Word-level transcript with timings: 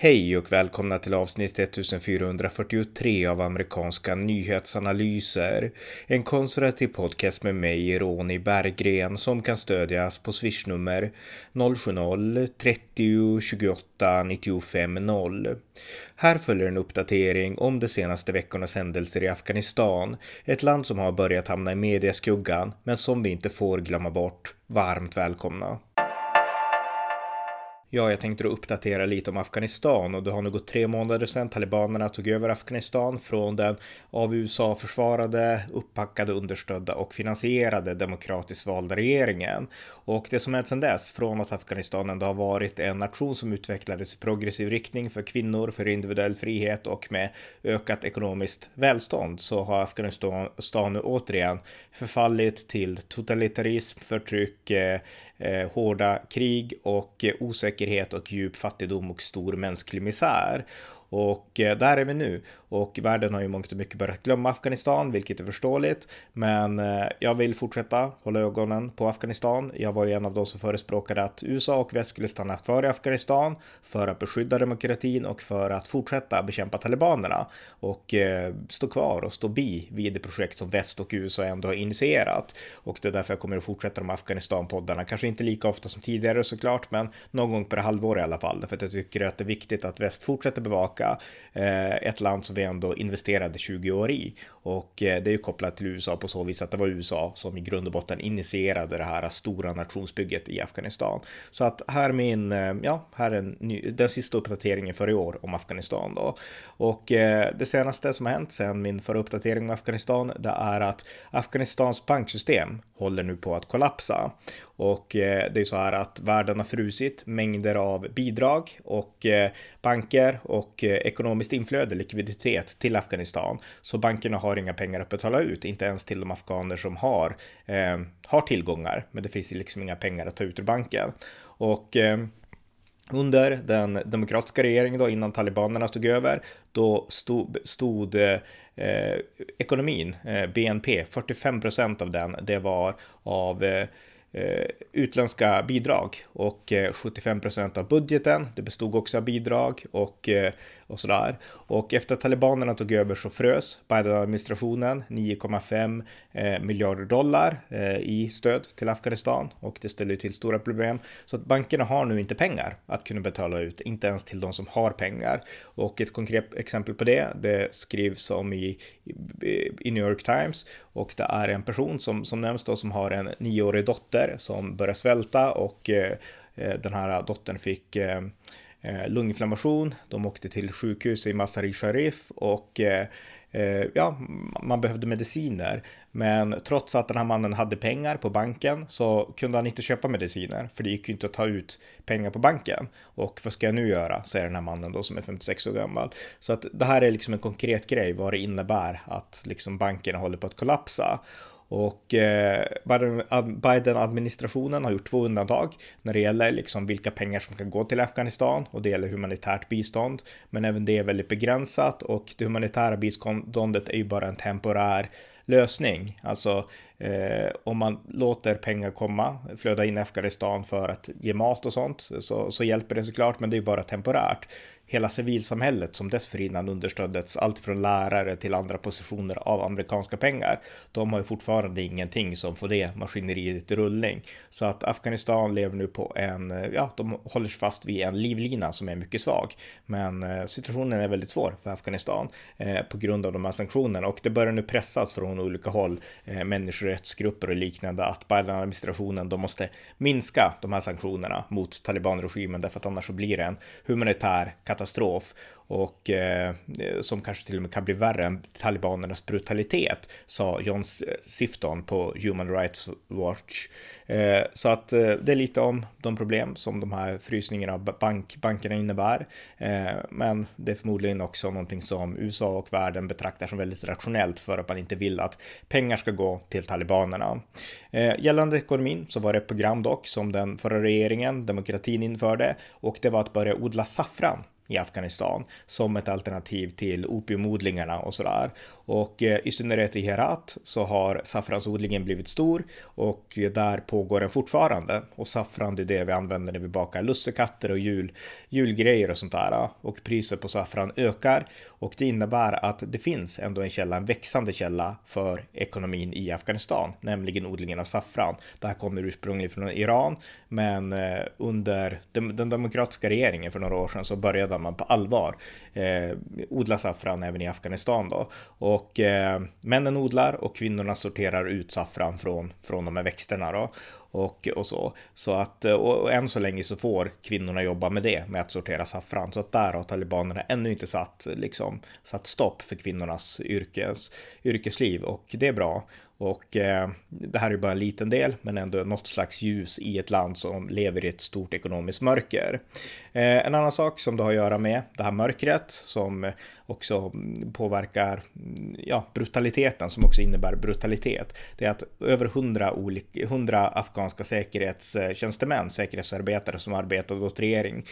Hej 0.00 0.36
och 0.36 0.52
välkomna 0.52 0.98
till 0.98 1.14
avsnitt 1.14 1.58
1443 1.58 3.26
av 3.26 3.40
amerikanska 3.40 4.14
nyhetsanalyser. 4.14 5.72
En 6.06 6.22
konservativ 6.22 6.88
podcast 6.88 7.42
med 7.42 7.54
mig, 7.54 7.98
Ronny 7.98 8.38
Berggren, 8.38 9.16
som 9.16 9.42
kan 9.42 9.56
stödjas 9.56 10.18
på 10.18 10.32
swishnummer 10.32 11.12
070-30 11.52 13.40
28 13.40 14.22
95 14.22 14.94
0. 14.94 15.56
Här 16.16 16.38
följer 16.38 16.68
en 16.68 16.76
uppdatering 16.76 17.58
om 17.58 17.80
de 17.80 17.88
senaste 17.88 18.32
veckornas 18.32 18.74
händelser 18.74 19.22
i 19.22 19.28
Afghanistan, 19.28 20.16
ett 20.44 20.62
land 20.62 20.86
som 20.86 20.98
har 20.98 21.12
börjat 21.12 21.48
hamna 21.48 21.72
i 21.72 21.76
mediaskuggan, 21.76 22.72
men 22.82 22.96
som 22.96 23.22
vi 23.22 23.30
inte 23.30 23.48
får 23.48 23.78
glömma 23.78 24.10
bort. 24.10 24.54
Varmt 24.66 25.16
välkomna! 25.16 25.78
Ja, 27.90 28.10
jag 28.10 28.20
tänkte 28.20 28.44
då 28.44 28.50
uppdatera 28.50 29.06
lite 29.06 29.30
om 29.30 29.36
Afghanistan 29.36 30.14
och 30.14 30.22
det 30.22 30.30
har 30.30 30.42
nu 30.42 30.50
gått 30.50 30.66
tre 30.66 30.86
månader 30.86 31.26
sedan 31.26 31.48
talibanerna 31.48 32.08
tog 32.08 32.28
över 32.28 32.48
Afghanistan 32.48 33.18
från 33.18 33.56
den 33.56 33.76
av 34.10 34.34
USA 34.34 34.74
försvarade, 34.74 35.60
upppackade, 35.72 36.32
understödda 36.32 36.94
och 36.94 37.14
finansierade 37.14 37.94
demokratiskt 37.94 38.66
valda 38.66 38.96
regeringen. 38.96 39.66
Och 39.86 40.26
det 40.30 40.40
som 40.40 40.54
hänt 40.54 40.68
sedan 40.68 40.80
dess, 40.80 41.12
från 41.12 41.40
att 41.40 41.52
Afghanistan 41.52 42.10
ändå 42.10 42.26
har 42.26 42.34
varit 42.34 42.78
en 42.78 42.98
nation 42.98 43.34
som 43.34 43.52
utvecklades 43.52 44.14
i 44.14 44.18
progressiv 44.18 44.70
riktning 44.70 45.10
för 45.10 45.22
kvinnor, 45.22 45.70
för 45.70 45.88
individuell 45.88 46.34
frihet 46.34 46.86
och 46.86 47.12
med 47.12 47.30
ökat 47.64 48.04
ekonomiskt 48.04 48.70
välstånd, 48.74 49.40
så 49.40 49.62
har 49.62 49.82
Afghanistan 49.82 50.92
nu 50.92 51.00
återigen 51.00 51.58
förfallit 51.92 52.68
till 52.68 52.96
totalitarism, 52.96 54.00
förtryck, 54.00 54.70
eh, 54.70 55.00
eh, 55.38 55.70
hårda 55.72 56.18
krig 56.30 56.74
och 56.82 57.24
eh, 57.24 57.34
osäkerhet 57.40 57.77
och 58.14 58.32
djup 58.32 58.56
fattigdom 58.56 59.10
och 59.10 59.22
stor 59.22 59.52
mänsklig 59.52 60.02
misär. 60.02 60.66
Och 61.10 61.60
eh, 61.60 61.78
där 61.78 61.96
är 61.96 62.04
vi 62.04 62.14
nu. 62.14 62.42
Och 62.68 62.98
världen 63.02 63.34
har 63.34 63.40
ju 63.40 63.48
mångt 63.48 63.72
och 63.72 63.78
mycket 63.78 63.98
börjat 63.98 64.22
glömma 64.22 64.50
Afghanistan, 64.50 65.12
vilket 65.12 65.40
är 65.40 65.44
förståeligt. 65.44 66.08
Men 66.32 66.78
eh, 66.78 67.06
jag 67.18 67.34
vill 67.34 67.54
fortsätta 67.54 68.12
hålla 68.22 68.40
ögonen 68.40 68.90
på 68.90 69.08
Afghanistan. 69.08 69.72
Jag 69.74 69.92
var 69.92 70.04
ju 70.04 70.12
en 70.12 70.24
av 70.24 70.34
de 70.34 70.46
som 70.46 70.60
förespråkade 70.60 71.22
att 71.22 71.42
USA 71.46 71.76
och 71.76 71.94
väst 71.94 72.10
skulle 72.10 72.28
stanna 72.28 72.56
kvar 72.56 72.82
i 72.82 72.86
Afghanistan 72.86 73.56
för 73.82 74.08
att 74.08 74.18
beskydda 74.18 74.58
demokratin 74.58 75.24
och 75.26 75.42
för 75.42 75.70
att 75.70 75.86
fortsätta 75.86 76.42
bekämpa 76.42 76.78
talibanerna 76.78 77.46
och 77.80 78.14
eh, 78.14 78.54
stå 78.68 78.88
kvar 78.88 79.24
och 79.24 79.32
stå 79.32 79.48
bi 79.48 79.88
vid 79.92 80.12
det 80.12 80.20
projekt 80.20 80.58
som 80.58 80.70
väst 80.70 81.00
och 81.00 81.08
USA 81.10 81.44
ändå 81.44 81.68
har 81.68 81.74
initierat. 81.74 82.56
Och 82.74 82.98
det 83.02 83.08
är 83.08 83.12
därför 83.12 83.32
jag 83.32 83.40
kommer 83.40 83.56
att 83.56 83.64
fortsätta 83.64 84.00
de 84.00 84.10
Afghanistan-poddarna. 84.10 85.04
Kanske 85.04 85.26
inte 85.26 85.44
lika 85.44 85.68
ofta 85.68 85.88
som 85.88 86.02
tidigare 86.02 86.44
såklart, 86.44 86.90
men 86.90 87.08
någon 87.30 87.52
gång 87.52 87.64
per 87.64 87.76
halvår 87.76 88.18
i 88.18 88.22
alla 88.22 88.38
fall. 88.38 88.60
Därför 88.60 88.76
att 88.76 88.82
jag 88.82 88.90
tycker 88.90 89.20
att 89.20 89.38
det 89.38 89.44
är 89.44 89.46
viktigt 89.46 89.84
att 89.84 90.00
väst 90.00 90.24
fortsätter 90.24 90.62
bevaka 90.62 90.97
tillbaka. 90.98 91.18
Eh, 91.52 91.96
ett 91.96 92.20
land 92.20 92.44
som 92.44 92.54
vi 92.54 92.62
ändå 92.62 92.96
investerade 92.96 93.58
20 93.58 93.90
år 93.90 94.10
i 94.10 94.34
och 94.50 95.02
eh, 95.02 95.22
det 95.22 95.30
är 95.30 95.32
ju 95.32 95.38
kopplat 95.38 95.76
till 95.76 95.86
USA 95.86 96.16
på 96.16 96.28
så 96.28 96.44
vis 96.44 96.62
att 96.62 96.70
det 96.70 96.76
var 96.76 96.86
USA 96.86 97.32
som 97.34 97.56
i 97.56 97.60
grund 97.60 97.86
och 97.86 97.92
botten 97.92 98.20
initierade 98.20 98.98
det 98.98 99.04
här 99.04 99.28
stora 99.28 99.72
nationsbygget 99.72 100.48
i 100.48 100.60
Afghanistan. 100.60 101.20
Så 101.50 101.64
att 101.64 101.82
här 101.88 102.12
min, 102.12 102.52
eh, 102.52 102.74
ja, 102.82 103.08
här 103.14 103.30
är 103.30 103.56
ny, 103.60 103.90
den 103.90 104.08
sista 104.08 104.38
uppdateringen 104.38 104.94
för 104.94 105.10
i 105.10 105.14
år 105.14 105.38
om 105.42 105.54
Afghanistan 105.54 106.14
då. 106.14 106.36
Och 106.78 107.04
det 107.58 107.68
senaste 107.68 108.12
som 108.12 108.26
har 108.26 108.32
hänt 108.32 108.52
sedan 108.52 108.82
min 108.82 109.00
förra 109.00 109.18
uppdatering 109.18 109.64
om 109.64 109.70
Afghanistan, 109.70 110.32
det 110.38 110.48
är 110.48 110.80
att 110.80 111.04
Afghanistans 111.30 112.06
banksystem 112.06 112.82
håller 112.98 113.22
nu 113.22 113.36
på 113.36 113.54
att 113.54 113.68
kollapsa. 113.68 114.32
Och 114.78 115.16
eh, 115.16 115.52
det 115.52 115.60
är 115.60 115.64
så 115.64 115.76
här 115.76 115.92
att 115.92 116.20
världen 116.20 116.58
har 116.58 116.64
frusit 116.64 117.22
mängder 117.26 117.74
av 117.74 118.06
bidrag 118.14 118.80
och 118.84 119.26
eh, 119.26 119.50
banker 119.82 120.40
och 120.42 120.84
eh, 120.84 120.96
ekonomiskt 120.96 121.52
inflöde, 121.52 121.94
likviditet 121.94 122.78
till 122.78 122.96
Afghanistan. 122.96 123.58
Så 123.80 123.98
bankerna 123.98 124.36
har 124.36 124.56
inga 124.56 124.74
pengar 124.74 125.00
att 125.00 125.08
betala 125.08 125.40
ut, 125.40 125.64
inte 125.64 125.84
ens 125.84 126.04
till 126.04 126.20
de 126.20 126.30
afghaner 126.30 126.76
som 126.76 126.96
har, 126.96 127.36
eh, 127.66 128.00
har 128.26 128.40
tillgångar. 128.40 129.06
Men 129.10 129.22
det 129.22 129.28
finns 129.28 129.52
liksom 129.52 129.82
inga 129.82 129.96
pengar 129.96 130.26
att 130.26 130.36
ta 130.36 130.44
ut 130.44 130.58
ur 130.58 130.62
banken. 130.64 131.12
Och 131.42 131.96
eh, 131.96 132.18
under 133.10 133.56
den 133.64 134.02
demokratiska 134.04 134.62
regeringen 134.62 135.00
då 135.00 135.08
innan 135.08 135.32
talibanerna 135.32 135.88
stod 135.88 136.06
över, 136.06 136.42
då 136.72 137.06
stod, 137.08 137.58
stod 137.64 138.14
eh, 138.14 138.38
ekonomin, 139.58 140.16
eh, 140.24 140.46
BNP, 140.46 141.04
45 141.04 141.60
procent 141.60 142.02
av 142.02 142.10
den, 142.10 142.36
det 142.42 142.58
var 142.58 142.94
av 143.22 143.64
Eh, 143.64 143.86
Eh, 144.32 144.66
utländska 144.92 145.62
bidrag 145.62 146.16
och 146.32 146.72
eh, 146.72 146.92
75 146.92 147.40
procent 147.40 147.78
av 147.78 147.88
budgeten. 147.88 148.46
Det 148.56 148.62
bestod 148.62 148.94
också 148.94 149.16
av 149.16 149.24
bidrag 149.24 149.84
och, 149.90 150.28
eh, 150.28 150.52
och 150.88 151.00
sådär. 151.00 151.38
Och 151.44 151.94
efter 151.94 152.14
att 152.14 152.20
talibanerna 152.20 152.74
tog 152.74 152.92
över 152.92 153.14
så 153.14 153.30
frös 153.30 153.80
Biden-administrationen 153.88 155.04
9,5 155.08 156.04
eh, 156.32 156.60
miljarder 156.60 157.04
dollar 157.04 157.60
eh, 157.68 157.96
i 157.96 158.30
stöd 158.30 158.62
till 158.76 158.88
Afghanistan 158.88 159.48
och 159.60 159.78
det 159.80 159.88
ställer 159.88 160.16
till 160.16 160.34
stora 160.34 160.58
problem. 160.58 160.98
Så 161.24 161.36
att 161.36 161.44
bankerna 161.44 161.84
har 161.84 162.04
nu 162.04 162.20
inte 162.20 162.34
pengar 162.34 162.76
att 162.86 163.04
kunna 163.04 163.20
betala 163.20 163.60
ut, 163.60 163.80
inte 163.80 164.06
ens 164.06 164.24
till 164.24 164.40
de 164.40 164.52
som 164.52 164.66
har 164.70 164.90
pengar. 164.90 165.40
Och 165.62 166.00
ett 166.00 166.12
konkret 166.12 166.54
exempel 166.54 166.94
på 166.94 167.04
det, 167.04 167.28
det 167.40 167.74
skrivs 167.74 168.30
om 168.30 168.52
i, 168.52 168.78
i 169.80 169.90
New 169.90 170.04
York 170.04 170.22
Times 170.22 170.66
och 170.98 171.14
det 171.16 171.22
är 171.22 171.48
en 171.48 171.62
person 171.62 171.98
som, 171.98 172.24
som 172.24 172.40
nämns 172.40 172.64
då 172.64 172.76
som 172.76 172.90
har 172.90 173.10
en 173.10 173.30
nioårig 173.38 173.84
dotter 173.84 174.34
som 174.38 174.76
börjar 174.76 174.94
svälta 174.94 175.52
och 175.52 175.90
eh, 175.90 176.12
eh, 176.54 176.74
den 176.80 176.94
här 176.94 177.22
dottern 177.22 177.58
fick 177.58 177.96
eh, 177.96 178.20
Eh, 178.82 179.08
lunginflammation. 179.08 179.94
De 180.08 180.26
åkte 180.26 180.48
till 180.48 180.72
sjukhus 180.72 181.26
i 181.26 181.32
Masari 181.32 181.72
Sharif 181.72 182.30
och 182.30 182.80
eh, 182.80 183.06
eh, 183.50 183.86
ja, 183.94 184.18
man 184.62 184.80
behövde 184.80 185.06
mediciner. 185.06 185.82
Men 186.10 186.60
trots 186.64 186.94
att 186.94 187.08
den 187.08 187.16
här 187.16 187.24
mannen 187.24 187.52
hade 187.52 187.76
pengar 187.76 188.16
på 188.16 188.30
banken 188.30 188.86
så 188.88 189.34
kunde 189.36 189.58
han 189.58 189.66
inte 189.66 189.82
köpa 189.82 190.08
mediciner 190.08 190.68
för 190.74 190.84
det 190.84 190.90
gick 190.90 191.08
ju 191.08 191.12
inte 191.12 191.26
att 191.26 191.32
ta 191.32 191.46
ut 191.46 191.80
pengar 192.04 192.30
på 192.30 192.38
banken. 192.38 192.88
Och 193.02 193.40
vad 193.44 193.52
ska 193.52 193.66
jag 193.66 193.74
nu 193.74 193.88
göra? 193.88 194.22
säger 194.22 194.46
den 194.46 194.54
här 194.54 194.62
mannen 194.62 194.92
då 194.92 195.02
som 195.02 195.16
är 195.16 195.22
56 195.22 195.66
år 195.66 195.72
gammal. 195.72 196.10
Så 196.38 196.52
att 196.52 196.66
det 196.72 196.84
här 196.84 197.02
är 197.02 197.10
liksom 197.10 197.34
en 197.34 197.40
konkret 197.40 197.86
grej 197.86 198.12
vad 198.12 198.32
det 198.32 198.38
innebär 198.38 199.00
att 199.04 199.42
liksom 199.44 199.78
bankerna 199.78 200.18
håller 200.18 200.38
på 200.38 200.46
att 200.46 200.56
kollapsa. 200.56 201.20
Och 201.68 202.14
eh, 202.14 202.64
Biden-administrationen 203.62 204.84
har 204.84 204.92
gjort 204.92 205.08
två 205.08 205.24
undantag 205.24 205.74
när 206.02 206.12
det 206.12 206.20
gäller 206.20 206.52
liksom 206.52 206.86
vilka 206.86 207.10
pengar 207.10 207.40
som 207.40 207.56
kan 207.56 207.70
gå 207.70 207.84
till 207.84 208.00
Afghanistan 208.00 208.66
och 208.70 208.82
det 208.82 208.88
gäller 208.88 209.08
humanitärt 209.08 209.68
bistånd. 209.68 210.22
Men 210.50 210.64
även 210.64 210.84
det 210.84 210.98
är 210.98 211.04
väldigt 211.04 211.28
begränsat 211.28 212.02
och 212.02 212.34
det 212.38 212.44
humanitära 212.44 212.96
biståndet 212.96 213.88
är 213.88 213.96
ju 213.96 214.04
bara 214.04 214.28
en 214.28 214.36
temporär 214.36 215.10
lösning. 215.44 216.20
Alltså 216.22 216.68
eh, 216.98 217.52
om 217.64 217.76
man 217.76 218.00
låter 218.08 218.54
pengar 218.54 218.90
komma, 218.90 219.38
flöda 219.56 219.84
in 219.84 219.98
i 219.98 220.00
Afghanistan 220.00 220.64
för 220.64 220.88
att 220.88 221.08
ge 221.20 221.34
mat 221.34 221.66
och 221.66 221.72
sånt 221.72 222.08
så, 222.18 222.50
så 222.50 222.64
hjälper 222.64 222.94
det 222.94 223.04
såklart, 223.04 223.40
men 223.40 223.50
det 223.50 223.56
är 223.56 223.62
bara 223.62 223.82
temporärt 223.82 224.48
hela 224.88 225.08
civilsamhället 225.08 225.94
som 225.94 226.10
dessförinnan 226.10 226.68
understöddes 226.68 227.36
allt 227.36 227.58
från 227.58 227.82
lärare 227.82 228.36
till 228.36 228.54
andra 228.54 228.78
positioner 228.78 229.48
av 229.48 229.62
amerikanska 229.62 230.16
pengar. 230.16 230.60
De 230.92 231.12
har 231.12 231.20
ju 231.20 231.24
fortfarande 231.24 231.82
ingenting 231.82 232.36
som 232.36 232.56
får 232.56 232.68
det 232.68 232.96
maskineriet 232.96 233.70
i 233.70 233.76
rullning. 233.76 234.22
Så 234.50 234.64
att 234.64 234.84
Afghanistan 234.84 235.54
lever 235.54 235.76
nu 235.76 235.86
på 235.86 236.12
en, 236.16 236.70
ja, 236.72 236.90
de 236.96 237.20
håller 237.24 237.48
sig 237.48 237.58
fast 237.58 237.86
vid 237.86 238.02
en 238.02 238.22
livlina 238.22 238.72
som 238.72 238.88
är 238.88 238.96
mycket 238.96 239.20
svag. 239.20 239.54
Men 239.86 240.22
eh, 240.22 240.46
situationen 240.46 241.00
är 241.00 241.08
väldigt 241.08 241.30
svår 241.30 241.56
för 241.62 241.70
Afghanistan 241.70 242.28
eh, 242.56 242.82
på 242.82 242.98
grund 242.98 243.26
av 243.26 243.32
de 243.32 243.44
här 243.44 243.52
sanktionerna 243.52 244.06
och 244.06 244.20
det 244.22 244.30
börjar 244.30 244.52
nu 244.52 244.62
pressas 244.62 245.14
från 245.14 245.40
olika 245.40 245.70
håll, 245.70 246.00
eh, 246.24 246.44
människorättsgrupper 246.88 247.50
och 247.50 247.56
liknande, 247.56 248.04
att 248.04 248.28
Biden-administrationen, 248.28 249.28
de 249.28 249.40
måste 249.40 249.68
minska 249.98 250.54
de 250.62 250.72
här 250.72 250.80
sanktionerna 250.80 251.44
mot 251.48 251.82
talibanregimen 251.82 252.60
därför 252.60 252.80
att 252.80 252.86
annars 252.86 253.06
så 253.06 253.12
blir 253.12 253.36
det 253.36 253.44
en 253.44 253.56
humanitär 253.86 254.54
katastrof 254.64 254.78
katastrof 254.88 255.34
och 255.68 256.10
eh, 256.10 256.54
som 257.00 257.20
kanske 257.20 257.46
till 257.46 257.56
och 257.56 257.62
med 257.62 257.72
kan 257.72 257.84
bli 257.84 257.94
värre 257.94 258.24
än 258.24 258.42
talibanernas 258.52 259.26
brutalitet, 259.26 260.08
sa 260.26 260.60
John 260.60 260.84
Sifton 261.26 261.82
på 261.82 262.14
Human 262.22 262.50
Rights 262.50 262.88
Watch. 263.08 263.68
Eh, 264.06 264.42
så 264.52 264.68
att 264.68 264.92
eh, 264.92 265.10
det 265.10 265.32
är 265.32 265.36
lite 265.36 265.60
om 265.60 265.86
de 266.02 266.16
problem 266.16 266.56
som 266.56 266.80
de 266.80 266.92
här 266.92 267.18
frysningarna 267.18 267.72
av 267.74 267.98
bank, 268.00 268.36
bankerna 268.36 268.74
innebär. 268.74 269.28
Eh, 269.58 269.92
men 270.10 270.46
det 270.56 270.72
är 270.72 270.76
förmodligen 270.76 271.20
också 271.20 271.50
någonting 271.50 271.82
som 271.82 272.18
USA 272.18 272.48
och 272.48 272.72
världen 272.72 273.08
betraktar 273.08 273.46
som 273.46 273.58
väldigt 273.58 273.84
rationellt 273.84 274.40
för 274.40 274.58
att 274.58 274.68
man 274.68 274.78
inte 274.78 274.94
vill 274.94 275.20
att 275.20 275.38
pengar 275.68 275.96
ska 275.96 276.10
gå 276.10 276.40
till 276.48 276.64
talibanerna. 276.64 277.40
Eh, 277.90 278.14
gällande 278.18 278.56
ekonomin 278.56 279.06
så 279.08 279.20
var 279.20 279.32
det 279.32 279.38
ett 279.38 279.48
program 279.48 279.82
dock 279.82 280.06
som 280.06 280.32
den 280.32 280.58
förra 280.58 280.82
regeringen, 280.82 281.46
demokratin, 281.46 282.02
införde 282.02 282.56
och 282.70 282.98
det 283.02 283.10
var 283.10 283.20
att 283.20 283.32
börja 283.32 283.54
odla 283.54 283.84
saffran 283.84 284.44
i 284.68 284.78
Afghanistan 284.78 285.44
som 285.66 285.96
ett 285.96 286.08
alternativ 286.08 286.70
till 286.70 287.06
opiumodlingarna 287.06 287.98
och 287.98 288.14
sådär. 288.14 288.50
Och 288.70 289.22
eh, 289.22 289.40
i 289.44 289.52
synnerhet 289.52 289.96
i 289.96 290.00
Herat 290.00 290.58
så 290.62 290.84
har 290.84 291.20
saffransodlingen 291.24 292.04
blivit 292.04 292.28
stor 292.28 292.64
och 292.82 293.38
där 293.54 293.78
pågår 293.78 294.20
den 294.20 294.30
fortfarande. 294.30 295.02
Och 295.14 295.28
saffran 295.28 295.76
det 295.76 295.82
är 295.82 295.84
det 295.84 296.04
vi 296.04 296.12
använder 296.12 296.52
när 296.52 296.60
vi 296.60 296.68
bakar 296.68 297.02
lussekatter 297.02 297.70
och 297.70 297.78
jul, 297.78 298.12
julgrejer 298.48 299.10
och 299.10 299.18
sånt 299.18 299.32
där. 299.32 299.68
Och 299.80 300.00
priset 300.04 300.40
på 300.40 300.48
saffran 300.48 300.92
ökar 300.96 301.48
och 301.66 301.94
det 301.98 302.06
innebär 302.06 302.64
att 302.64 302.82
det 302.86 302.98
finns 302.98 303.38
ändå 303.38 303.62
en 303.62 303.70
källa, 303.70 303.96
en 303.96 304.04
växande 304.04 304.52
källa 304.52 304.96
för 305.06 305.44
ekonomin 305.52 306.12
i 306.14 306.30
Afghanistan, 306.30 306.92
nämligen 307.00 307.46
odlingen 307.46 307.80
av 307.80 307.84
saffran. 307.84 308.34
Det 308.60 308.66
här 308.66 308.74
kommer 308.74 309.02
ursprungligen 309.02 309.50
från 309.50 309.70
Iran, 309.70 310.16
men 310.48 310.92
eh, 310.92 311.20
under 311.36 312.00
den 312.12 312.48
demokratiska 312.48 313.08
regeringen 313.08 313.52
för 313.52 313.60
några 313.60 313.76
år 313.76 313.88
sedan 313.88 314.04
så 314.04 314.16
började 314.16 314.57
man 314.58 314.74
på 314.74 314.84
allvar 314.84 315.36
eh, 315.72 316.16
odla 316.50 316.78
saffran 316.78 317.22
även 317.22 317.42
i 317.42 317.46
Afghanistan 317.46 318.08
då. 318.08 318.30
Och 318.58 319.00
eh, 319.00 319.40
männen 319.60 319.96
odlar 319.96 320.32
och 320.32 320.56
kvinnorna 320.56 320.94
sorterar 320.94 321.44
ut 321.44 321.70
saffran 321.70 322.18
från, 322.18 322.52
från 322.62 322.84
de 322.84 322.96
här 322.96 323.04
växterna 323.04 323.52
då 323.52 323.72
och, 324.10 324.48
och 324.56 324.66
så. 324.66 324.96
Så 325.14 325.32
att, 325.32 325.64
eh, 325.64 325.72
och, 325.72 325.98
och 325.98 326.12
än 326.12 326.28
så 326.28 326.40
länge 326.40 326.62
så 326.62 326.76
får 326.76 327.12
kvinnorna 327.22 327.62
jobba 327.62 327.90
med 327.90 328.02
det, 328.02 328.28
med 328.28 328.40
att 328.40 328.50
sortera 328.50 328.84
saffran. 328.84 329.32
Så 329.32 329.40
att 329.40 329.52
där 329.52 329.72
har 329.72 329.82
talibanerna 329.82 330.40
ännu 330.40 330.70
inte 330.70 330.86
satt, 330.86 331.26
liksom, 331.36 331.80
satt 332.02 332.26
stopp 332.26 332.62
för 332.62 332.76
kvinnornas 332.76 333.40
yrkes, 333.40 334.12
yrkesliv 334.44 335.02
och 335.02 335.24
det 335.38 335.46
är 335.46 335.52
bra. 335.52 335.88
Och 336.20 336.56
eh, 336.56 336.90
det 337.08 337.38
här 337.38 337.50
är 337.50 337.56
bara 337.56 337.72
en 337.72 337.78
liten 337.78 338.10
del, 338.10 338.36
men 338.42 338.58
ändå 338.58 338.78
något 338.78 339.06
slags 339.06 339.42
ljus 339.42 339.78
i 339.78 339.98
ett 339.98 340.10
land 340.10 340.38
som 340.38 340.68
lever 340.68 341.04
i 341.04 341.08
ett 341.08 341.20
stort 341.20 341.54
ekonomiskt 341.54 342.00
mörker. 342.00 342.60
Eh, 343.12 343.46
en 343.46 343.54
annan 343.54 343.72
sak 343.72 344.00
som 344.00 344.16
det 344.16 344.22
har 344.22 344.30
att 344.30 344.36
göra 344.36 344.58
med 344.58 344.82
det 344.96 345.02
här 345.02 345.12
mörkret 345.12 345.70
som 345.70 346.32
också 346.66 347.12
påverkar 347.52 348.20
mm, 348.36 348.76
ja, 348.78 349.06
brutaliteten 349.14 349.90
som 349.90 350.04
också 350.04 350.20
innebär 350.20 350.56
brutalitet. 350.56 351.36
Det 351.56 351.64
är 351.64 351.70
att 351.70 351.82
över 352.00 352.26
hundra, 352.26 352.72
olika, 352.72 353.20
100 353.22 353.68
afghanska 353.68 354.24
säkerhetstjänstemän, 354.24 355.70
säkerhetsarbetare 355.70 356.58
som 356.58 356.74
arbetar 356.74 357.22
åt 357.22 357.40
regering, 357.40 357.86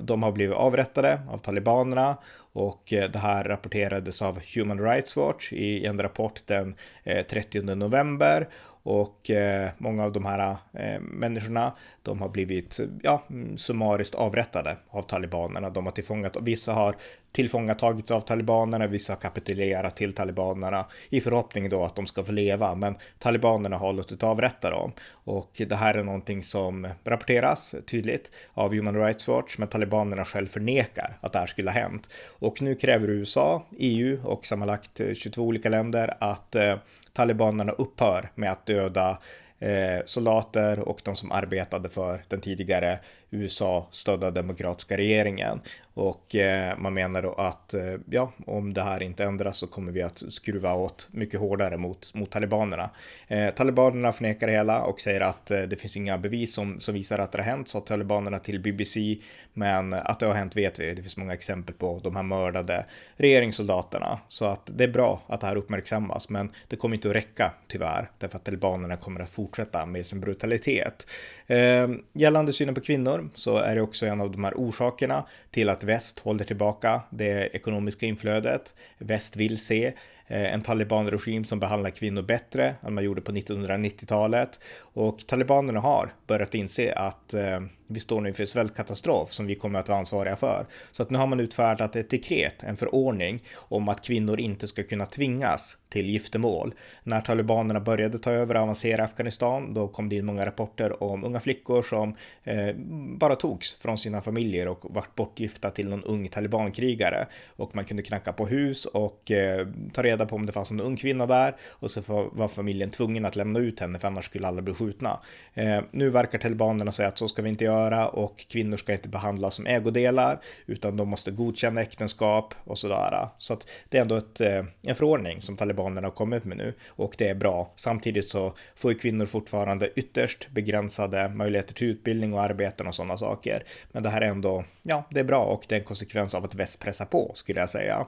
de 0.00 0.22
har 0.22 0.32
blivit 0.32 0.56
avrättade 0.56 1.20
av 1.28 1.38
talibanerna 1.38 2.16
och 2.52 2.92
eh, 2.92 3.10
det 3.10 3.18
här 3.18 3.44
rapporterades 3.44 4.22
av 4.22 4.38
Human 4.54 4.80
Rights 4.80 5.16
Watch 5.16 5.52
i 5.52 5.86
en 5.86 6.02
rapport 6.02 6.42
den 6.46 6.74
eh, 7.04 7.26
30 7.26 7.62
november 7.62 8.48
och 8.82 9.30
eh, 9.30 9.70
många 9.78 10.04
av 10.04 10.12
de 10.12 10.24
här 10.24 10.58
människorna, 11.00 11.76
de 12.02 12.20
har 12.20 12.28
blivit 12.28 12.80
ja, 13.02 13.26
mm, 13.30 13.56
summariskt 13.56 14.14
avrättade 14.14 14.76
av 14.88 15.02
talibanerna. 15.02 15.70
De 15.70 15.84
har 15.84 15.92
tillfångat, 15.92 16.36
vissa 16.40 16.72
har 16.72 16.94
tillfångatagits 17.32 18.10
av 18.10 18.20
talibanerna, 18.20 18.86
vissa 18.86 19.12
har 19.12 19.20
kapitulerat 19.20 19.96
till 19.96 20.12
talibanerna 20.12 20.86
i 21.10 21.20
förhoppning 21.20 21.70
då 21.70 21.84
att 21.84 21.96
de 21.96 22.06
ska 22.06 22.24
få 22.24 22.32
leva, 22.32 22.74
men 22.74 22.94
talibanerna 23.18 23.76
har 23.76 23.92
låtit 23.92 24.22
avrätta 24.22 24.70
dem. 24.70 24.92
Och 25.12 25.50
det 25.68 25.76
här 25.76 25.94
är 25.94 26.04
någonting 26.04 26.42
som 26.42 26.88
rapporteras 27.04 27.74
tydligt 27.86 28.32
av 28.54 28.74
Human 28.74 28.96
Rights 28.96 29.28
Watch, 29.28 29.58
men 29.58 29.68
talibanerna 29.68 30.24
själv 30.24 30.46
förnekar 30.46 31.18
att 31.20 31.32
det 31.32 31.38
här 31.38 31.46
skulle 31.46 31.70
ha 31.70 31.80
hänt. 31.80 32.10
Och 32.38 32.62
nu 32.62 32.74
kräver 32.74 33.08
USA, 33.08 33.66
EU 33.78 34.20
och 34.24 34.46
sammanlagt 34.46 35.00
eh, 35.00 35.14
22 35.14 35.42
olika 35.42 35.68
länder 35.68 36.16
att 36.20 36.56
eh, 36.56 36.76
talibanerna 37.12 37.72
upphör 37.72 38.30
med 38.34 38.50
att 38.50 38.66
döda 38.66 39.18
eh, 39.58 40.04
soldater 40.04 40.80
och 40.80 41.00
de 41.04 41.16
som 41.16 41.32
arbetade 41.32 41.88
för 41.88 42.22
den 42.28 42.40
tidigare 42.40 42.98
USA-stödda 43.30 44.30
demokratiska 44.30 44.96
regeringen. 44.96 45.60
Och 45.94 46.34
eh, 46.34 46.78
man 46.78 46.94
menar 46.94 47.22
då 47.22 47.32
att 47.32 47.74
eh, 47.74 47.94
ja, 48.10 48.32
om 48.46 48.74
det 48.74 48.82
här 48.82 49.02
inte 49.02 49.24
ändras 49.24 49.56
så 49.56 49.66
kommer 49.66 49.92
vi 49.92 50.02
att 50.02 50.22
skruva 50.28 50.74
åt 50.74 51.08
mycket 51.12 51.40
hårdare 51.40 51.76
mot, 51.76 52.14
mot 52.14 52.30
talibanerna. 52.30 52.90
Eh, 53.28 53.50
talibanerna 53.50 54.12
förnekar 54.12 54.46
det 54.46 54.52
hela 54.52 54.82
och 54.82 55.00
säger 55.00 55.20
att 55.20 55.50
eh, 55.50 55.62
det 55.62 55.76
finns 55.76 55.96
inga 55.96 56.18
bevis 56.18 56.54
som, 56.54 56.80
som 56.80 56.94
visar 56.94 57.18
att 57.18 57.32
det 57.32 57.38
har 57.38 57.44
hänt, 57.44 57.68
sa 57.68 57.80
talibanerna 57.80 58.38
till 58.38 58.60
BBC. 58.60 59.18
Men 59.52 59.92
att 59.92 60.20
det 60.20 60.26
har 60.26 60.34
hänt 60.34 60.56
vet 60.56 60.80
vi. 60.80 60.94
Det 60.94 61.02
finns 61.02 61.16
många 61.16 61.32
exempel 61.32 61.74
på 61.74 62.00
de 62.02 62.16
här 62.16 62.22
mördade 62.22 62.86
regeringssoldaterna. 63.16 64.20
Så 64.28 64.44
att 64.44 64.70
det 64.74 64.84
är 64.84 64.88
bra 64.88 65.22
att 65.26 65.40
det 65.40 65.46
här 65.46 65.56
uppmärksammas, 65.56 66.28
men 66.28 66.52
det 66.68 66.76
kommer 66.76 66.94
inte 66.94 67.08
att 67.08 67.14
räcka 67.14 67.52
tyvärr, 67.68 68.10
därför 68.18 68.36
att 68.36 68.44
talibanerna 68.44 68.96
kommer 68.96 69.20
att 69.20 69.30
fortsätta 69.30 69.86
med 69.86 70.06
sin 70.06 70.20
brutalitet. 70.20 71.06
Eh, 71.46 71.88
gällande 72.12 72.52
synen 72.52 72.74
på 72.74 72.80
kvinnor 72.80 73.19
så 73.34 73.56
är 73.56 73.74
det 73.74 73.82
också 73.82 74.06
en 74.06 74.20
av 74.20 74.30
de 74.30 74.44
här 74.44 74.54
orsakerna 74.56 75.26
till 75.50 75.68
att 75.68 75.84
väst 75.84 76.20
håller 76.20 76.44
tillbaka 76.44 77.00
det 77.10 77.48
ekonomiska 77.56 78.06
inflödet. 78.06 78.74
Väst 78.98 79.36
vill 79.36 79.58
se 79.58 79.92
Eh, 80.30 80.54
en 80.54 80.62
talibanregim 80.62 81.44
som 81.44 81.60
behandlar 81.60 81.90
kvinnor 81.90 82.22
bättre 82.22 82.74
än 82.82 82.94
man 82.94 83.04
gjorde 83.04 83.20
på 83.20 83.32
1990-talet. 83.32 84.60
Och 84.80 85.26
talibanerna 85.26 85.80
har 85.80 86.14
börjat 86.26 86.54
inse 86.54 86.92
att 86.92 87.34
eh, 87.34 87.60
vi 87.92 88.00
står 88.00 88.20
nu 88.20 88.28
inför 88.28 88.44
svältkatastrof 88.44 89.32
som 89.32 89.46
vi 89.46 89.54
kommer 89.54 89.78
att 89.78 89.88
vara 89.88 89.98
ansvariga 89.98 90.36
för. 90.36 90.66
Så 90.90 91.02
att 91.02 91.10
nu 91.10 91.18
har 91.18 91.26
man 91.26 91.40
utfärdat 91.40 91.96
ett 91.96 92.10
dekret, 92.10 92.62
en 92.62 92.76
förordning 92.76 93.42
om 93.56 93.88
att 93.88 94.04
kvinnor 94.04 94.40
inte 94.40 94.68
ska 94.68 94.82
kunna 94.82 95.06
tvingas 95.06 95.78
till 95.88 96.10
giftermål. 96.10 96.74
När 97.02 97.20
talibanerna 97.20 97.80
började 97.80 98.18
ta 98.18 98.30
över 98.30 98.54
och 98.54 98.62
avancera 98.62 99.04
Afghanistan, 99.04 99.74
då 99.74 99.88
kom 99.88 100.08
det 100.08 100.16
in 100.16 100.26
många 100.26 100.46
rapporter 100.46 101.02
om 101.02 101.24
unga 101.24 101.40
flickor 101.40 101.82
som 101.82 102.16
eh, 102.44 102.74
bara 103.18 103.36
togs 103.36 103.74
från 103.74 103.98
sina 103.98 104.20
familjer 104.20 104.68
och 104.68 104.80
vart 104.82 105.14
bortgifta 105.14 105.70
till 105.70 105.88
någon 105.88 106.04
ung 106.04 106.28
talibankrigare. 106.28 107.26
Och 107.56 107.76
man 107.76 107.84
kunde 107.84 108.02
knacka 108.02 108.32
på 108.32 108.46
hus 108.46 108.86
och 108.86 109.30
eh, 109.30 109.66
ta 109.92 110.02
reda 110.02 110.19
reda 110.20 110.28
på 110.28 110.36
om 110.36 110.46
det 110.46 110.52
fanns 110.52 110.70
en 110.70 110.80
ung 110.80 110.96
kvinna 110.96 111.26
där 111.26 111.56
och 111.70 111.90
så 111.90 112.00
var 112.32 112.48
familjen 112.48 112.90
tvungen 112.90 113.24
att 113.24 113.36
lämna 113.36 113.58
ut 113.58 113.80
henne 113.80 113.98
för 113.98 114.08
annars 114.08 114.24
skulle 114.24 114.46
alla 114.46 114.62
bli 114.62 114.74
skjutna. 114.74 115.20
Eh, 115.54 115.80
nu 115.90 116.10
verkar 116.10 116.38
talibanerna 116.38 116.92
säga 116.92 117.08
att 117.08 117.18
så 117.18 117.28
ska 117.28 117.42
vi 117.42 117.48
inte 117.48 117.64
göra 117.64 118.08
och 118.08 118.46
kvinnor 118.48 118.76
ska 118.76 118.92
inte 118.92 119.08
behandlas 119.08 119.54
som 119.54 119.66
ägodelar 119.66 120.40
utan 120.66 120.96
de 120.96 121.08
måste 121.08 121.30
godkänna 121.30 121.80
äktenskap 121.80 122.54
och 122.64 122.78
sådär. 122.78 123.28
Så 123.38 123.52
att 123.52 123.66
det 123.88 123.98
är 123.98 124.02
ändå 124.02 124.16
ett, 124.16 124.40
eh, 124.40 124.64
en 124.82 124.94
förordning 124.94 125.42
som 125.42 125.56
talibanerna 125.56 126.06
har 126.06 126.12
kommit 126.12 126.44
med 126.44 126.56
nu 126.56 126.74
och 126.88 127.14
det 127.18 127.28
är 127.28 127.34
bra. 127.34 127.72
Samtidigt 127.76 128.28
så 128.28 128.54
får 128.74 128.92
ju 128.92 128.98
kvinnor 128.98 129.26
fortfarande 129.26 129.90
ytterst 129.96 130.48
begränsade 130.50 131.28
möjligheter 131.28 131.74
till 131.74 131.88
utbildning 131.88 132.34
och 132.34 132.42
arbeten 132.42 132.86
och 132.86 132.94
sådana 132.94 133.16
saker. 133.16 133.64
Men 133.92 134.02
det 134.02 134.10
här 134.10 134.20
är 134.20 134.26
ändå, 134.26 134.64
ja, 134.82 135.06
det 135.10 135.20
är 135.20 135.24
bra 135.24 135.42
och 135.42 135.64
det 135.68 135.74
är 135.74 135.78
en 135.78 135.84
konsekvens 135.84 136.34
av 136.34 136.44
att 136.44 136.54
väst 136.54 136.80
pressar 136.80 137.04
på 137.04 137.30
skulle 137.34 137.60
jag 137.60 137.68
säga. 137.68 138.06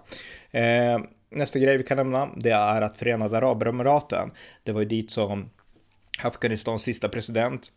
Eh, 0.53 1.01
nästa 1.31 1.59
grej 1.59 1.77
vi 1.77 1.85
kan 1.85 1.97
nämna, 1.97 2.29
det 2.37 2.51
är 2.51 2.83
att 2.83 2.97
Förenade 2.97 3.39
Arabemiraten, 3.39 4.31
det 4.63 4.73
var 4.73 4.81
ju 4.81 4.87
dit 4.87 5.11
som 5.11 5.51
Afghanistans 6.23 6.83
sista 6.83 7.09
president 7.09 7.73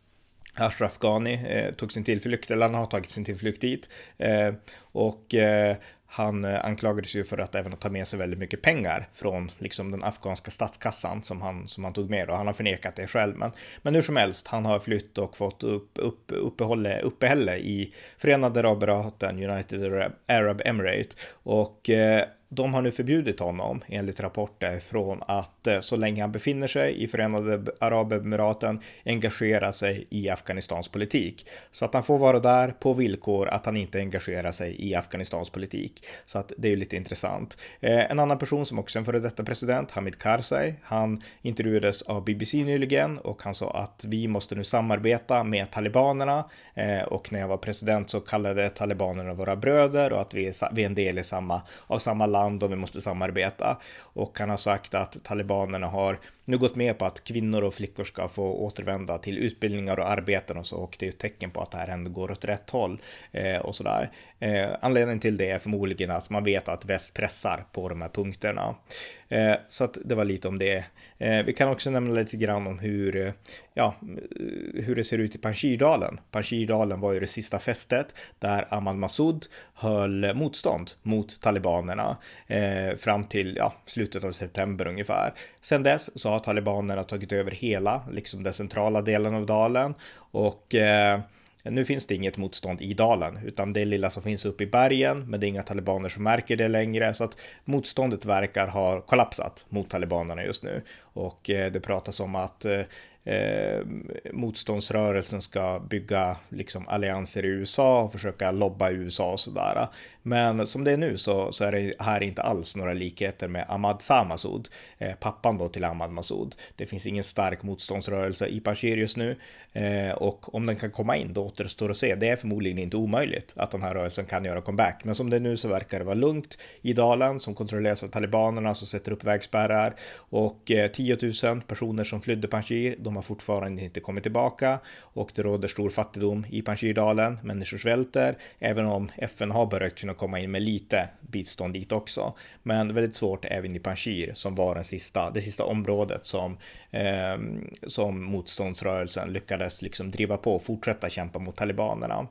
Ashraf 0.56 0.98
Ghani 1.00 1.34
eh, 1.34 1.74
tog 1.74 1.92
sin 1.92 2.04
tillflykt, 2.04 2.52
eller 2.52 2.66
han 2.66 2.76
har 2.76 2.86
tagit 2.86 3.10
sin 3.10 3.26
tillflykt 3.26 3.62
dit. 3.62 3.90
Eh, 4.18 4.54
och 4.92 5.36
eh, 5.36 5.78
han 6.16 6.46
eh, 6.46 6.66
anklagades 6.66 7.16
ju 7.16 7.24
för 7.24 7.38
att 7.38 7.56
även 7.56 7.72
ta 7.72 7.90
med 7.90 8.08
sig 8.08 8.20
väldigt 8.20 8.40
mycket 8.40 8.62
pengar 8.62 9.10
från 9.14 9.52
liksom 9.58 9.92
den 9.92 10.04
afghanska 10.04 10.52
statskassan 10.52 11.24
som 11.24 11.42
han, 11.42 11.68
som 11.68 11.84
han 11.84 11.94
tog 11.94 12.10
med 12.10 12.30
och 12.30 12.38
han 12.38 12.48
har 12.48 12.54
förnekat 12.54 12.96
det 12.96 13.08
själv. 13.08 13.38
Men, 13.38 13.52
men 13.82 13.96
hur 13.96 14.02
som 14.02 14.18
helst, 14.18 14.48
han 14.48 14.66
har 14.66 14.80
flytt 14.80 15.18
och 15.18 15.38
fått 15.38 15.64
upp, 15.64 15.92
upp, 15.96 16.24
uppehålle, 16.28 17.02
uppehälle 17.02 17.58
i 17.58 17.94
Förenade 18.18 18.60
Arabemiraten, 18.60 19.44
United 19.44 20.12
Arab 20.28 20.62
Emirate 20.66 21.16
och 21.44 21.90
eh, 21.90 22.24
de 22.56 22.74
har 22.74 22.82
nu 22.82 22.92
förbjudit 22.92 23.40
honom, 23.40 23.84
enligt 23.88 24.20
rapporter, 24.20 24.80
från 24.80 25.24
att 25.28 25.68
eh, 25.68 25.80
så 25.80 25.96
länge 25.96 26.22
han 26.22 26.32
befinner 26.32 26.68
sig 26.68 27.04
i 27.04 27.08
Förenade 27.08 27.72
Arabemiraten 27.80 28.80
engagera 29.06 29.74
sig 29.74 30.08
i 30.10 30.30
Afghanistans 30.30 30.88
politik. 30.88 31.48
Så 31.72 31.86
att 31.86 31.94
han 31.94 32.04
får 32.04 32.18
vara 32.18 32.40
där 32.40 32.72
på 32.72 32.94
villkor 32.94 33.48
att 33.48 33.66
han 33.66 33.78
inte 33.78 34.00
engagerar 34.00 34.52
sig 34.52 34.90
i 34.90 34.96
Afghanistans 34.96 35.50
politik. 35.50 36.06
Så 36.26 36.40
att 36.40 36.54
det 36.58 36.68
är 36.68 36.70
ju 36.70 36.76
lite 36.76 36.96
intressant. 36.96 37.58
Eh, 37.80 38.12
en 38.12 38.20
annan 38.20 38.38
person 38.38 38.66
som 38.66 38.80
också 38.80 38.98
är 38.98 39.02
en 39.02 39.06
före 39.06 39.20
detta 39.20 39.44
president, 39.44 39.92
Hamid 39.92 40.20
Karzai, 40.20 40.76
han 40.84 41.22
intervjuades 41.42 42.02
av 42.02 42.26
BBC 42.26 42.64
nyligen 42.64 43.18
och 43.18 43.44
han 43.44 43.56
sa 43.56 43.72
att 43.72 44.06
vi 44.08 44.28
måste 44.28 44.56
nu 44.56 44.64
samarbeta 44.64 45.44
med 45.44 45.72
talibanerna 45.72 46.50
eh, 46.74 47.04
och 47.04 47.32
när 47.32 47.40
jag 47.40 47.48
var 47.48 47.58
president 47.58 48.10
så 48.10 48.20
kallade 48.20 48.70
talibanerna 48.70 49.34
våra 49.34 49.56
bröder 49.56 50.14
och 50.14 50.22
att 50.22 50.34
vi 50.34 50.48
är, 50.48 50.76
vi 50.76 50.82
är 50.82 50.86
en 50.86 50.96
del 50.96 51.20
i 51.20 51.24
samma, 51.24 51.62
av 51.88 52.00
samma 52.00 52.26
land 52.26 52.45
och 52.46 52.72
vi 52.72 52.76
måste 52.76 53.02
samarbeta. 53.02 53.78
Och 54.00 54.40
han 54.40 54.50
har 54.50 54.58
sagt 54.58 54.94
att 54.94 55.24
talibanerna 55.24 55.88
har 55.88 56.20
nu 56.46 56.58
gått 56.58 56.76
med 56.76 56.98
på 56.98 57.06
att 57.06 57.24
kvinnor 57.24 57.62
och 57.62 57.74
flickor 57.74 58.04
ska 58.04 58.28
få 58.28 58.54
återvända 58.54 59.18
till 59.18 59.38
utbildningar 59.38 60.00
och 60.00 60.10
arbeten 60.10 60.58
och 60.58 60.68
så 60.68 60.78
och 60.78 60.96
det 61.00 61.06
är 61.06 61.10
ett 61.10 61.20
tecken 61.20 61.52
på 61.52 61.62
att 61.62 61.72
det 61.72 61.78
här 61.78 61.88
ändå 61.88 62.12
går 62.12 62.32
åt 62.32 62.46
rätt 62.46 62.70
håll 62.70 63.02
eh, 63.32 63.58
och 63.58 63.76
sådär. 63.76 64.12
Eh, 64.40 64.68
anledningen 64.82 65.20
till 65.20 65.38
det 65.38 65.50
är 65.50 65.60
förmodligen 65.60 66.12
att 66.12 66.30
man 66.30 66.44
vet 66.44 66.68
att 66.68 66.86
väst 66.86 67.14
pressar 67.14 67.66
på 67.72 67.90
de 67.90 68.02
här 68.02 68.10
punkterna. 68.10 68.76
Eh, 69.30 69.56
så 69.70 69.84
att 69.84 69.98
det 70.06 70.16
var 70.16 70.26
lite 70.26 70.48
om 70.48 70.60
det. 70.60 70.86
Eh, 71.18 71.46
vi 71.46 71.54
kan 71.54 71.70
också 71.70 71.90
nämna 71.90 72.14
lite 72.14 72.38
grann 72.38 72.68
om 72.68 72.80
hur, 72.80 73.16
eh, 73.16 73.34
ja, 73.74 73.96
hur 74.74 74.96
det 74.96 75.04
ser 75.04 75.18
ut 75.18 75.36
i 75.36 75.38
Panjshirdalen. 75.38 76.20
Panjshirdalen 76.32 77.00
var 77.00 77.14
ju 77.14 77.20
det 77.20 77.28
sista 77.28 77.60
fästet 77.60 78.16
där 78.40 78.68
Ahmad 78.70 78.96
Massoud 78.96 79.46
höll 79.74 80.34
motstånd 80.36 80.92
mot 81.04 81.42
talibanerna 81.42 82.18
eh, 82.48 82.96
fram 82.98 83.24
till 83.24 83.56
ja, 83.56 83.74
slutet 83.86 84.24
av 84.24 84.32
september 84.32 84.88
ungefär. 84.88 85.34
Sen 85.62 85.84
dess 85.84 86.20
så 86.20 86.30
har 86.36 86.40
talibanerna 86.40 87.04
tagit 87.04 87.32
över 87.32 87.52
hela, 87.52 88.02
liksom 88.12 88.44
den 88.44 88.54
centrala 88.54 89.02
delen 89.02 89.36
av 89.36 89.46
dalen 89.46 89.94
och 90.18 90.76
eh, 90.76 91.20
nu 91.64 91.86
finns 91.86 92.06
det 92.06 92.16
inget 92.16 92.38
motstånd 92.38 92.82
i 92.82 92.94
dalen, 92.94 93.40
utan 93.46 93.74
det 93.74 93.86
lilla 93.86 94.10
som 94.10 94.24
finns 94.24 94.46
uppe 94.46 94.64
i 94.64 94.68
bergen, 94.68 95.30
men 95.30 95.40
det 95.40 95.46
är 95.46 95.48
inga 95.48 95.64
talibaner 95.64 96.10
som 96.10 96.24
märker 96.24 96.56
det 96.56 96.68
längre, 96.68 97.14
så 97.14 97.24
att 97.24 97.38
motståndet 97.64 98.26
verkar 98.26 98.68
ha 98.68 99.02
kollapsat 99.02 99.66
mot 99.70 99.90
talibanerna 99.90 100.44
just 100.44 100.64
nu. 100.64 100.82
Och 101.02 101.50
eh, 101.50 101.72
det 101.72 101.80
pratas 101.80 102.20
om 102.20 102.36
att 102.36 102.66
eh, 102.66 102.82
eh, 103.26 103.86
motståndsrörelsen 104.34 105.42
ska 105.42 105.82
bygga 105.90 106.36
liksom 106.50 106.88
allianser 106.88 107.46
i 107.46 107.48
USA 107.48 108.04
och 108.04 108.12
försöka 108.12 108.52
lobba 108.52 108.92
USA 108.92 109.32
och 109.32 109.40
sådär. 109.40 109.88
Men 110.22 110.68
som 110.68 110.84
det 110.84 110.92
är 110.92 110.98
nu 110.98 111.18
så, 111.18 111.52
så 111.52 111.64
är 111.64 111.72
det 111.72 111.94
här 112.00 112.24
inte 112.24 112.42
alls 112.42 112.76
några 112.76 112.94
likheter 112.94 113.48
med 113.48 113.66
Ahmad 113.68 114.02
Samasoud, 114.02 114.70
eh, 114.98 115.16
pappan 115.16 115.58
då 115.58 115.70
till 115.70 115.84
Ahmad 115.84 116.12
Massoud. 116.12 116.56
Det 116.76 116.86
finns 116.86 117.08
ingen 117.08 117.24
stark 117.24 117.64
motståndsrörelse 117.64 118.48
i 118.48 118.60
Panjshir 118.60 118.98
just 118.98 119.18
nu 119.18 119.38
eh, 119.74 120.12
och 120.12 120.56
om 120.56 120.66
den 120.66 120.76
kan 120.76 120.92
komma 120.92 121.18
in 121.18 121.34
då 121.34 121.46
återstår 121.46 121.92
att 121.92 121.98
se. 121.98 122.16
Det 122.16 122.30
är 122.30 122.36
förmodligen 122.36 122.78
inte 122.78 122.98
omöjligt 122.98 123.54
att 123.56 123.72
den 123.72 123.82
här 123.82 123.94
rörelsen 123.94 124.26
kan 124.26 124.46
göra 124.46 124.62
comeback, 124.62 125.02
men 125.04 125.16
som 125.16 125.30
det 125.30 125.36
är 125.36 125.40
nu 125.40 125.58
så 125.58 125.68
verkar 125.68 126.00
det 126.00 126.06
vara 126.06 126.16
lugnt 126.16 126.58
i 126.82 126.94
dalen 126.94 127.40
som 127.40 127.56
kontrolleras 127.56 128.04
av 128.04 128.08
talibanerna 128.08 128.76
som 128.76 128.88
sätter 128.88 129.12
upp 129.12 129.24
vägspärrar 129.24 129.96
och 130.16 130.72
eh, 130.72 130.92
10 130.92 131.18
000 131.44 131.62
personer 131.62 132.04
som 132.04 132.22
flydde 132.22 132.48
Panjshir. 132.48 132.96
De 133.00 133.15
har 133.16 133.24
fortfarande 133.24 133.84
inte 133.84 134.00
kommit 134.00 134.24
tillbaka 134.24 134.80
och 135.00 135.32
det 135.36 135.42
råder 135.42 135.68
stor 135.68 135.90
fattigdom 135.90 136.46
i 136.50 136.62
Panjshirdalen. 136.62 137.40
Människor 137.44 137.78
svälter, 137.78 138.38
även 138.60 138.86
om 138.86 139.12
FN 139.18 139.52
har 139.52 139.66
börjat 139.66 139.96
kunna 139.96 140.14
komma 140.14 140.40
in 140.40 140.52
med 140.52 140.62
lite 140.62 141.10
bistånd 141.22 141.74
dit 141.74 141.92
också. 141.92 142.34
Men 142.64 142.94
väldigt 142.94 143.16
svårt 143.16 143.46
även 143.46 143.76
i 143.76 143.80
Panjshir 143.80 144.32
som 144.34 144.56
var 144.56 144.76
den 144.76 144.84
sista, 144.84 145.32
det 145.32 145.42
sista 145.42 145.64
området 145.64 146.26
som, 146.26 146.58
eh, 146.92 147.38
som 147.88 148.24
motståndsrörelsen 148.24 149.34
lyckades 149.34 149.82
liksom 149.82 150.12
driva 150.12 150.38
på 150.38 150.56
och 150.56 150.64
fortsätta 150.64 151.10
kämpa 151.10 151.40
mot 151.40 151.56
talibanerna. 151.56 152.28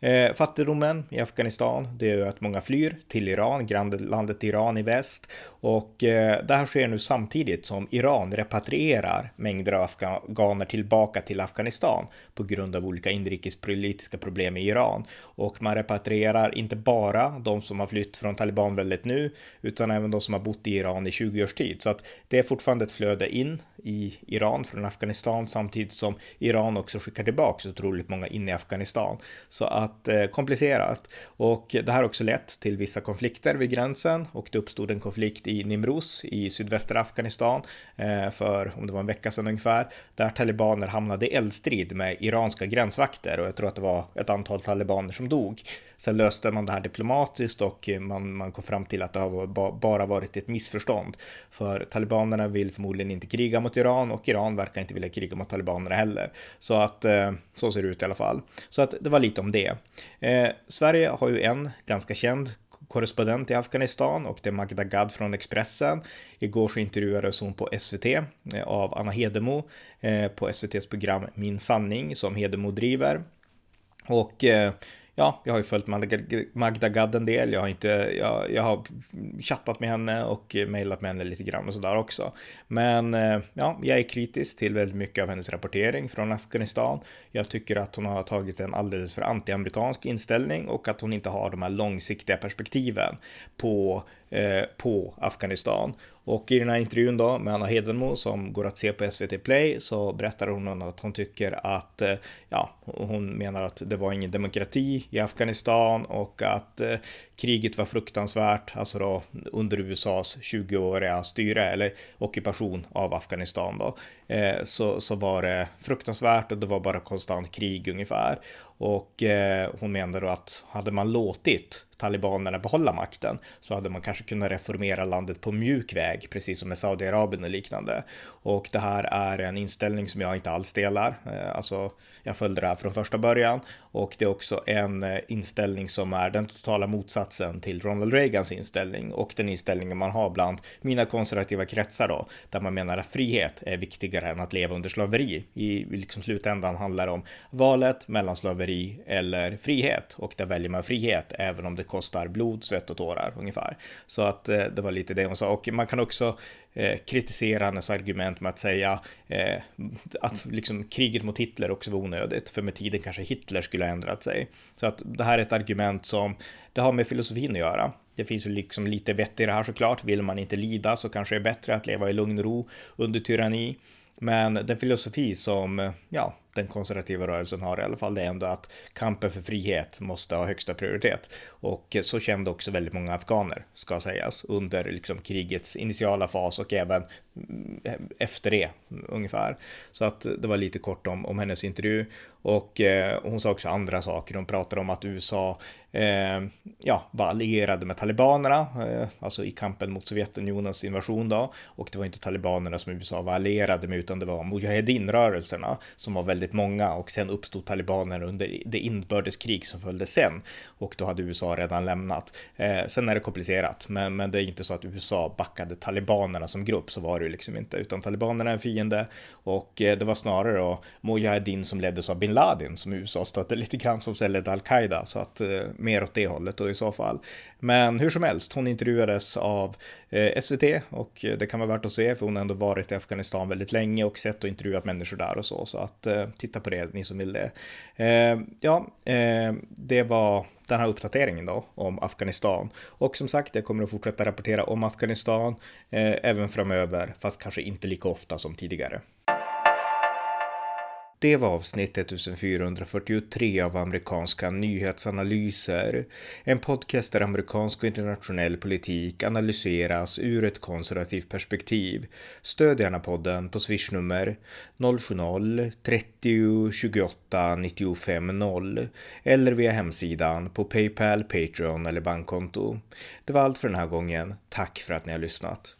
Eh, 0.00 0.32
fattigdomen 0.32 1.04
i 1.10 1.20
Afghanistan, 1.20 1.88
det 1.98 2.10
är 2.10 2.26
att 2.26 2.40
många 2.40 2.60
flyr 2.60 2.96
till 3.08 3.28
Iran, 3.28 3.66
grannlandet 3.66 4.44
Iran 4.44 4.78
i 4.78 4.82
väst. 4.82 5.32
Och 5.46 6.04
eh, 6.04 6.46
det 6.46 6.54
här 6.54 6.66
sker 6.66 6.88
nu 6.88 6.98
samtidigt 6.98 7.66
som 7.66 7.88
Iran 7.90 8.32
repatrierar 8.32 9.32
mängder 9.36 9.72
av 9.72 9.82
afghaner 9.82 10.64
tillbaka 10.64 11.20
till 11.20 11.40
Afghanistan 11.40 12.06
på 12.34 12.42
grund 12.42 12.76
av 12.76 12.86
olika 12.86 13.10
inrikespolitiska 13.10 14.18
problem 14.18 14.56
i 14.56 14.68
Iran. 14.68 15.04
Och 15.20 15.62
man 15.62 15.74
repatrierar 15.74 16.58
inte 16.58 16.76
bara 16.76 17.28
de 17.28 17.62
som 17.62 17.80
har 17.80 17.86
flytt 17.86 18.16
från 18.16 18.34
talibanväldet 18.34 19.04
nu 19.04 19.34
utan 19.62 19.90
även 19.90 20.10
de 20.10 20.20
som 20.20 20.34
har 20.34 20.40
bott 20.40 20.66
i 20.66 20.76
Iran 20.76 21.06
i 21.06 21.10
20 21.10 21.44
års 21.44 21.54
tid. 21.54 21.82
Så 21.82 21.90
att 21.90 22.04
det 22.28 22.38
är 22.38 22.42
fortfarande 22.42 22.84
ett 22.84 22.92
flöde 22.92 23.36
in 23.36 23.62
i 23.84 24.14
Iran 24.26 24.64
från 24.64 24.84
Afghanistan 24.84 25.46
samtidigt 25.46 25.92
som 25.92 26.14
Iran 26.38 26.76
också 26.76 26.98
skickar 26.98 27.24
tillbaka 27.24 27.68
otroligt 27.68 28.08
många 28.08 28.26
in 28.26 28.48
i 28.48 28.52
Afghanistan. 28.52 29.18
Så 29.48 29.64
att 29.64 29.85
eh, 30.08 30.26
komplicerat 30.26 31.08
och 31.24 31.66
det 31.70 31.92
här 31.92 31.96
har 31.96 32.04
också 32.04 32.24
lett 32.24 32.60
till 32.60 32.76
vissa 32.76 33.00
konflikter 33.00 33.54
vid 33.54 33.70
gränsen 33.70 34.26
och 34.32 34.48
det 34.52 34.58
uppstod 34.58 34.90
en 34.90 35.00
konflikt 35.00 35.46
i 35.46 35.64
Nimruz 35.64 36.24
i 36.24 36.50
sydvästra 36.50 37.00
Afghanistan 37.00 37.62
eh, 37.96 38.30
för 38.30 38.72
om 38.76 38.86
det 38.86 38.92
var 38.92 39.00
en 39.00 39.06
vecka 39.06 39.30
sedan 39.30 39.46
ungefär 39.46 39.88
där 40.14 40.30
talibaner 40.30 40.86
hamnade 40.86 41.26
i 41.26 41.34
eldstrid 41.34 41.96
med 41.96 42.16
iranska 42.20 42.66
gränsvakter 42.66 43.40
och 43.40 43.46
jag 43.46 43.56
tror 43.56 43.68
att 43.68 43.74
det 43.74 43.82
var 43.82 44.04
ett 44.14 44.30
antal 44.30 44.60
talibaner 44.60 45.12
som 45.12 45.28
dog. 45.28 45.62
Sen 45.96 46.16
löste 46.16 46.50
man 46.50 46.66
det 46.66 46.72
här 46.72 46.80
diplomatiskt 46.80 47.62
och 47.62 47.88
man, 48.00 48.36
man 48.36 48.52
kom 48.52 48.64
fram 48.64 48.84
till 48.84 49.02
att 49.02 49.12
det 49.12 49.20
har 49.20 49.46
bara 49.80 50.06
varit 50.06 50.36
ett 50.36 50.48
missförstånd. 50.48 51.16
För 51.50 51.86
talibanerna 51.90 52.48
vill 52.48 52.72
förmodligen 52.72 53.10
inte 53.10 53.26
kriga 53.26 53.60
mot 53.60 53.76
Iran 53.76 54.10
och 54.10 54.28
Iran 54.28 54.56
verkar 54.56 54.80
inte 54.80 54.94
vilja 54.94 55.08
kriga 55.08 55.36
mot 55.36 55.48
talibanerna 55.48 55.94
heller. 55.94 56.32
Så 56.58 56.74
att 56.74 57.04
eh, 57.04 57.32
så 57.54 57.72
ser 57.72 57.82
det 57.82 57.88
ut 57.88 58.02
i 58.02 58.04
alla 58.04 58.14
fall. 58.14 58.40
Så 58.70 58.82
att 58.82 58.94
det 59.00 59.10
var 59.10 59.20
lite 59.20 59.40
om 59.40 59.52
det. 59.52 59.75
Eh, 60.20 60.48
Sverige 60.68 61.08
har 61.08 61.28
ju 61.28 61.42
en 61.42 61.70
ganska 61.86 62.14
känd 62.14 62.48
korrespondent 62.88 63.50
i 63.50 63.54
Afghanistan 63.54 64.26
och 64.26 64.38
det 64.42 64.48
är 64.48 64.52
Magda 64.52 64.84
Gad 64.84 65.12
från 65.12 65.34
Expressen. 65.34 66.02
Igår 66.38 66.68
så 66.68 66.80
intervjuades 66.80 67.40
hon 67.40 67.54
på 67.54 67.68
SVT 67.78 68.06
eh, 68.06 68.22
av 68.64 68.98
Anna 68.98 69.10
Hedemo 69.10 69.68
eh, 70.00 70.28
på 70.28 70.48
SVTs 70.48 70.86
program 70.86 71.26
Min 71.34 71.58
sanning 71.58 72.16
som 72.16 72.34
Hedemo 72.34 72.70
driver. 72.70 73.24
Och 74.06 74.44
eh, 74.44 74.72
ja, 75.18 75.42
jag 75.44 75.52
har 75.52 75.58
ju 75.58 75.64
följt 75.64 75.86
Magda 76.52 76.88
Gad 76.88 77.14
en 77.14 77.26
del. 77.26 77.52
Jag 77.52 77.60
har 77.60 77.68
inte, 77.68 77.88
jag, 78.18 78.52
jag 78.52 78.62
har 78.62 78.82
chattat 79.40 79.80
med 79.80 79.88
henne 79.88 80.24
och 80.24 80.56
mejlat 80.68 81.00
med 81.00 81.10
henne 81.10 81.24
lite 81.24 81.42
grann 81.42 81.66
och 81.66 81.74
sådär 81.74 81.96
också. 81.96 82.32
Men 82.68 83.14
eh, 83.14 83.38
ja, 83.52 83.78
jag 83.82 83.98
är 83.98 84.02
kritisk 84.02 84.58
till 84.58 84.74
väldigt 84.74 84.96
mycket 84.96 85.22
av 85.22 85.28
hennes 85.28 85.50
rapportering 85.50 86.08
från 86.08 86.32
Afghanistan. 86.32 87.00
Jag 87.30 87.48
tycker 87.48 87.76
att 87.76 87.96
hon 87.96 88.06
har 88.06 88.22
tagit 88.22 88.60
en 88.60 88.74
alldeles 88.74 89.14
för 89.14 89.22
antiamerikansk 89.22 90.06
inställning 90.06 90.68
och 90.68 90.88
att 90.88 91.00
hon 91.00 91.12
inte 91.12 91.28
har 91.28 91.50
de 91.50 91.62
här 91.62 91.70
långsiktiga 91.70 92.36
perspektiven 92.36 93.16
på, 93.56 94.02
Eh, 94.30 94.64
på 94.76 95.14
Afghanistan. 95.18 95.94
Och 96.24 96.52
i 96.52 96.58
den 96.58 96.68
här 96.68 96.78
intervjun 96.78 97.16
då 97.16 97.38
med 97.38 97.54
Anna 97.54 97.66
Hedenmo 97.66 98.16
som 98.16 98.52
går 98.52 98.66
att 98.66 98.78
se 98.78 98.92
på 98.92 99.10
SVT 99.10 99.38
Play 99.38 99.80
så 99.80 100.12
berättar 100.12 100.46
hon 100.46 100.82
att 100.82 101.00
hon 101.00 101.12
tycker 101.12 101.66
att, 101.66 102.02
eh, 102.02 102.14
ja, 102.48 102.70
hon 102.84 103.26
menar 103.26 103.62
att 103.62 103.82
det 103.86 103.96
var 103.96 104.12
ingen 104.12 104.30
demokrati 104.30 105.06
i 105.10 105.20
Afghanistan 105.20 106.04
och 106.04 106.42
att 106.42 106.80
eh, 106.80 106.96
kriget 107.36 107.78
var 107.78 107.84
fruktansvärt, 107.84 108.76
alltså 108.76 108.98
då 108.98 109.22
under 109.52 109.80
USAs 109.80 110.38
20-åriga 110.42 111.22
styre 111.22 111.64
eller 111.64 111.92
ockupation 112.18 112.86
av 112.92 113.14
Afghanistan 113.14 113.78
då, 113.78 113.96
eh, 114.34 114.64
så, 114.64 115.00
så 115.00 115.14
var 115.14 115.42
det 115.42 115.68
fruktansvärt 115.80 116.52
och 116.52 116.58
det 116.58 116.66
var 116.66 116.80
bara 116.80 117.00
konstant 117.00 117.50
krig 117.50 117.88
ungefär. 117.88 118.38
Och 118.78 119.22
eh, 119.22 119.70
hon 119.80 119.92
menar 119.92 120.20
då 120.20 120.28
att 120.28 120.64
hade 120.68 120.90
man 120.90 121.12
låtit 121.12 121.86
talibanerna 121.96 122.58
behålla 122.58 122.92
makten 122.92 123.38
så 123.60 123.74
hade 123.74 123.90
man 123.90 124.02
kanske 124.02 124.24
kunnat 124.24 124.50
reformera 124.50 125.04
landet 125.04 125.40
på 125.40 125.52
mjuk 125.52 125.96
väg, 125.96 126.30
precis 126.30 126.58
som 126.58 126.68
med 126.68 126.78
Saudiarabien 126.78 127.44
och 127.44 127.50
liknande. 127.50 128.04
Och 128.24 128.68
det 128.72 128.78
här 128.78 129.04
är 129.04 129.38
en 129.38 129.56
inställning 129.56 130.08
som 130.08 130.20
jag 130.20 130.36
inte 130.36 130.50
alls 130.50 130.72
delar. 130.72 131.18
Eh, 131.26 131.56
alltså, 131.56 131.92
jag 132.22 132.36
följde 132.36 132.60
det 132.60 132.66
här 132.66 132.76
från 132.76 132.94
första 132.94 133.18
början 133.18 133.60
och 133.78 134.16
det 134.18 134.24
är 134.24 134.28
också 134.28 134.62
en 134.66 135.02
eh, 135.02 135.18
inställning 135.28 135.88
som 135.88 136.12
är 136.12 136.30
den 136.30 136.46
totala 136.46 136.86
motsatsen 136.86 137.60
till 137.60 137.80
Ronald 137.80 138.14
Reagans 138.14 138.52
inställning 138.52 139.12
och 139.12 139.32
den 139.36 139.48
inställningen 139.48 139.98
man 139.98 140.10
har 140.10 140.30
bland 140.30 140.60
mina 140.80 141.04
konservativa 141.04 141.64
kretsar 141.64 142.08
då, 142.08 142.26
där 142.50 142.60
man 142.60 142.74
menar 142.74 142.98
att 142.98 143.06
frihet 143.06 143.62
är 143.66 143.76
viktigare 143.76 144.28
än 144.28 144.40
att 144.40 144.52
leva 144.52 144.74
under 144.74 144.88
slaveri. 144.88 145.44
I 145.54 145.84
liksom 145.84 146.22
slutändan 146.22 146.76
handlar 146.76 147.06
det 147.06 147.12
om 147.12 147.22
valet 147.50 148.08
mellan 148.08 148.36
slaveri 148.36 148.65
eller 149.06 149.56
frihet 149.56 150.14
och 150.18 150.34
där 150.36 150.46
väljer 150.46 150.68
man 150.68 150.82
frihet 150.82 151.32
även 151.38 151.66
om 151.66 151.76
det 151.76 151.82
kostar 151.82 152.28
blod, 152.28 152.64
svett 152.64 152.90
och 152.90 152.96
tårar 152.96 153.34
ungefär. 153.38 153.76
Så 154.06 154.22
att 154.22 154.48
eh, 154.48 154.64
det 154.64 154.82
var 154.82 154.92
lite 154.92 155.14
det 155.14 155.24
hon 155.24 155.36
sa 155.36 155.48
och 155.48 155.68
man 155.72 155.86
kan 155.86 156.00
också 156.00 156.38
eh, 156.74 156.98
kritisera 157.06 157.64
hennes 157.64 157.90
argument 157.90 158.40
med 158.40 158.50
att 158.50 158.58
säga 158.58 159.00
eh, 159.28 159.62
att 160.20 160.46
liksom 160.46 160.84
kriget 160.84 161.22
mot 161.22 161.38
Hitler 161.38 161.70
också 161.70 161.90
var 161.90 161.98
onödigt, 161.98 162.50
för 162.50 162.62
med 162.62 162.74
tiden 162.74 163.00
kanske 163.00 163.22
Hitler 163.22 163.62
skulle 163.62 163.84
ha 163.84 163.92
ändrat 163.92 164.22
sig. 164.22 164.48
Så 164.76 164.86
att 164.86 165.02
det 165.04 165.24
här 165.24 165.38
är 165.38 165.42
ett 165.42 165.52
argument 165.52 166.06
som 166.06 166.36
det 166.72 166.80
har 166.80 166.92
med 166.92 167.06
filosofin 167.06 167.50
att 167.50 167.58
göra. 167.58 167.92
Det 168.14 168.24
finns 168.24 168.46
ju 168.46 168.50
liksom 168.50 168.86
lite 168.86 169.12
vett 169.12 169.40
i 169.40 169.46
det 169.46 169.52
här 169.52 169.62
såklart. 169.62 170.04
Vill 170.04 170.22
man 170.22 170.38
inte 170.38 170.56
lida 170.56 170.96
så 170.96 171.08
kanske 171.08 171.34
det 171.34 171.38
är 171.38 171.44
bättre 171.44 171.74
att 171.74 171.86
leva 171.86 172.10
i 172.10 172.12
lugn 172.12 172.38
och 172.38 172.44
ro 172.44 172.68
under 172.96 173.20
tyranni. 173.20 173.76
Men 174.20 174.54
den 174.54 174.76
filosofi 174.76 175.34
som, 175.34 175.92
ja, 176.08 176.34
den 176.56 176.66
konservativa 176.66 177.26
rörelsen 177.26 177.62
har 177.62 177.80
i 177.80 177.82
alla 177.82 177.96
fall, 177.96 178.14
det 178.14 178.22
är 178.22 178.26
ändå 178.26 178.46
att 178.46 178.70
kampen 178.92 179.30
för 179.30 179.40
frihet 179.40 180.00
måste 180.00 180.36
ha 180.36 180.46
högsta 180.46 180.74
prioritet. 180.74 181.30
Och 181.48 181.96
så 182.02 182.20
kände 182.20 182.50
också 182.50 182.70
väldigt 182.70 182.92
många 182.92 183.14
afghaner, 183.14 183.66
ska 183.74 184.00
sägas, 184.00 184.44
under 184.44 184.84
liksom 184.84 185.18
krigets 185.18 185.76
initiala 185.76 186.28
fas 186.28 186.58
och 186.58 186.72
även 186.72 187.02
mm, 187.36 187.80
efter 188.18 188.50
det 188.50 188.68
ungefär. 189.08 189.56
Så 189.92 190.04
att 190.04 190.26
det 190.38 190.48
var 190.48 190.56
lite 190.56 190.78
kort 190.78 191.06
om, 191.06 191.26
om 191.26 191.38
hennes 191.38 191.64
intervju. 191.64 192.06
Och 192.42 192.80
eh, 192.80 193.20
hon 193.22 193.40
sa 193.40 193.50
också 193.50 193.68
andra 193.68 194.02
saker. 194.02 194.34
Hon 194.34 194.46
pratade 194.46 194.80
om 194.80 194.90
att 194.90 195.04
USA 195.04 195.58
eh, 195.92 196.42
ja, 196.78 197.08
var 197.10 197.26
allierade 197.26 197.86
med 197.86 197.96
talibanerna, 197.96 198.60
eh, 198.60 199.08
alltså 199.18 199.44
i 199.44 199.50
kampen 199.50 199.92
mot 199.92 200.06
Sovjetunionens 200.06 200.84
invasion 200.84 201.28
då. 201.28 201.52
Och 201.64 201.88
det 201.92 201.98
var 201.98 202.04
inte 202.04 202.20
talibanerna 202.20 202.78
som 202.78 202.92
USA 202.92 203.22
var 203.22 203.32
allierade 203.32 203.88
med, 203.88 203.98
utan 203.98 204.18
det 204.18 204.26
var 204.26 204.44
mujahedin-rörelserna 204.44 205.76
som 205.96 206.14
var 206.14 206.22
väldigt 206.22 206.45
många 206.52 206.92
och 206.92 207.10
sen 207.10 207.30
uppstod 207.30 207.64
talibaner 207.64 208.22
under 208.22 208.62
det 208.66 208.78
inbördeskrig 208.78 209.66
som 209.66 209.80
följde 209.80 210.06
sen. 210.06 210.42
Och 210.78 210.94
då 210.98 211.04
hade 211.04 211.22
USA 211.22 211.56
redan 211.58 211.84
lämnat. 211.84 212.36
Eh, 212.56 212.86
sen 212.88 213.08
är 213.08 213.14
det 213.14 213.20
komplicerat, 213.20 213.88
men, 213.88 214.16
men 214.16 214.30
det 214.30 214.42
är 214.42 214.42
inte 214.42 214.64
så 214.64 214.74
att 214.74 214.84
USA 214.84 215.34
backade 215.38 215.76
talibanerna 215.76 216.48
som 216.48 216.64
grupp, 216.64 216.90
så 216.90 217.00
var 217.00 217.18
det 217.18 217.24
ju 217.24 217.32
liksom 217.32 217.56
inte, 217.56 217.76
utan 217.76 218.02
talibanerna 218.02 218.50
är 218.50 218.54
en 218.54 218.60
fiende 218.60 219.06
och 219.30 219.82
eh, 219.82 219.98
det 219.98 220.04
var 220.04 220.14
snarare 220.14 220.58
då 220.58 220.82
Mujahedin 221.00 221.64
som 221.64 221.80
leddes 221.80 222.10
av 222.10 222.18
bin 222.18 222.34
Laden 222.34 222.76
som 222.76 222.92
USA 222.92 223.24
stötte 223.24 223.54
lite 223.54 223.76
grann 223.76 224.00
som 224.00 224.14
sen 224.14 224.32
ledde 224.32 224.52
al-Qaida, 224.52 225.04
så 225.04 225.18
att 225.18 225.40
eh, 225.40 225.60
mer 225.76 226.02
åt 226.02 226.14
det 226.14 226.26
hållet 226.26 226.56
då 226.56 226.70
i 226.70 226.74
så 226.74 226.92
fall. 226.92 227.18
Men 227.58 228.00
hur 228.00 228.10
som 228.10 228.22
helst, 228.22 228.52
hon 228.52 228.66
intervjuades 228.66 229.36
av 229.36 229.76
eh, 230.10 230.40
SVT 230.40 230.82
och 230.90 231.24
eh, 231.24 231.38
det 231.38 231.46
kan 231.46 231.60
vara 231.60 231.70
värt 231.70 231.84
att 231.84 231.92
se 231.92 232.14
för 232.14 232.26
hon 232.26 232.36
har 232.36 232.40
ändå 232.40 232.54
varit 232.54 232.92
i 232.92 232.94
Afghanistan 232.94 233.48
väldigt 233.48 233.72
länge 233.72 234.04
och 234.04 234.18
sett 234.18 234.44
och 234.44 234.48
intervjuat 234.48 234.84
människor 234.84 235.16
där 235.16 235.38
och 235.38 235.46
så, 235.46 235.66
så 235.66 235.78
att 235.78 236.06
eh, 236.06 236.26
titta 236.38 236.60
på 236.60 236.70
det 236.70 236.94
ni 236.94 237.04
som 237.04 237.18
vill 237.18 237.32
det. 237.32 237.50
Eh, 237.96 238.40
ja, 238.60 238.86
eh, 239.04 239.54
det 239.70 240.02
var 240.02 240.46
den 240.66 240.80
här 240.80 240.88
uppdateringen 240.88 241.46
då 241.46 241.64
om 241.74 241.98
Afghanistan. 241.98 242.70
Och 242.86 243.16
som 243.16 243.28
sagt, 243.28 243.54
jag 243.54 243.64
kommer 243.64 243.84
att 243.84 243.90
fortsätta 243.90 244.24
rapportera 244.24 244.64
om 244.64 244.84
Afghanistan 244.84 245.56
eh, 245.90 246.14
även 246.22 246.48
framöver, 246.48 247.14
fast 247.20 247.42
kanske 247.42 247.62
inte 247.62 247.86
lika 247.86 248.08
ofta 248.08 248.38
som 248.38 248.54
tidigare. 248.54 249.00
Det 251.18 251.36
var 251.36 251.48
avsnitt 251.48 251.98
1443 251.98 253.60
av 253.60 253.76
amerikanska 253.76 254.50
nyhetsanalyser. 254.50 256.06
En 256.44 256.58
podcast 256.58 257.12
där 257.12 257.20
amerikansk 257.20 257.78
och 257.78 257.84
internationell 257.84 258.56
politik 258.56 259.22
analyseras 259.22 260.18
ur 260.18 260.44
ett 260.44 260.60
konservativt 260.60 261.28
perspektiv. 261.28 262.06
Stöd 262.42 262.80
gärna 262.80 262.98
podden 262.98 263.48
på 263.48 263.60
swishnummer 263.60 264.36
070-30 264.78 266.70
28 266.70 267.56
95 267.56 268.38
0 268.38 268.88
eller 269.22 269.52
via 269.52 269.72
hemsidan 269.72 270.50
på 270.50 270.64
Paypal, 270.64 271.24
Patreon 271.24 271.86
eller 271.86 272.00
bankkonto. 272.00 272.80
Det 273.24 273.32
var 273.32 273.40
allt 273.40 273.58
för 273.58 273.68
den 273.68 273.78
här 273.78 273.86
gången. 273.86 274.34
Tack 274.48 274.78
för 274.78 274.94
att 274.94 275.06
ni 275.06 275.12
har 275.12 275.18
lyssnat. 275.18 275.76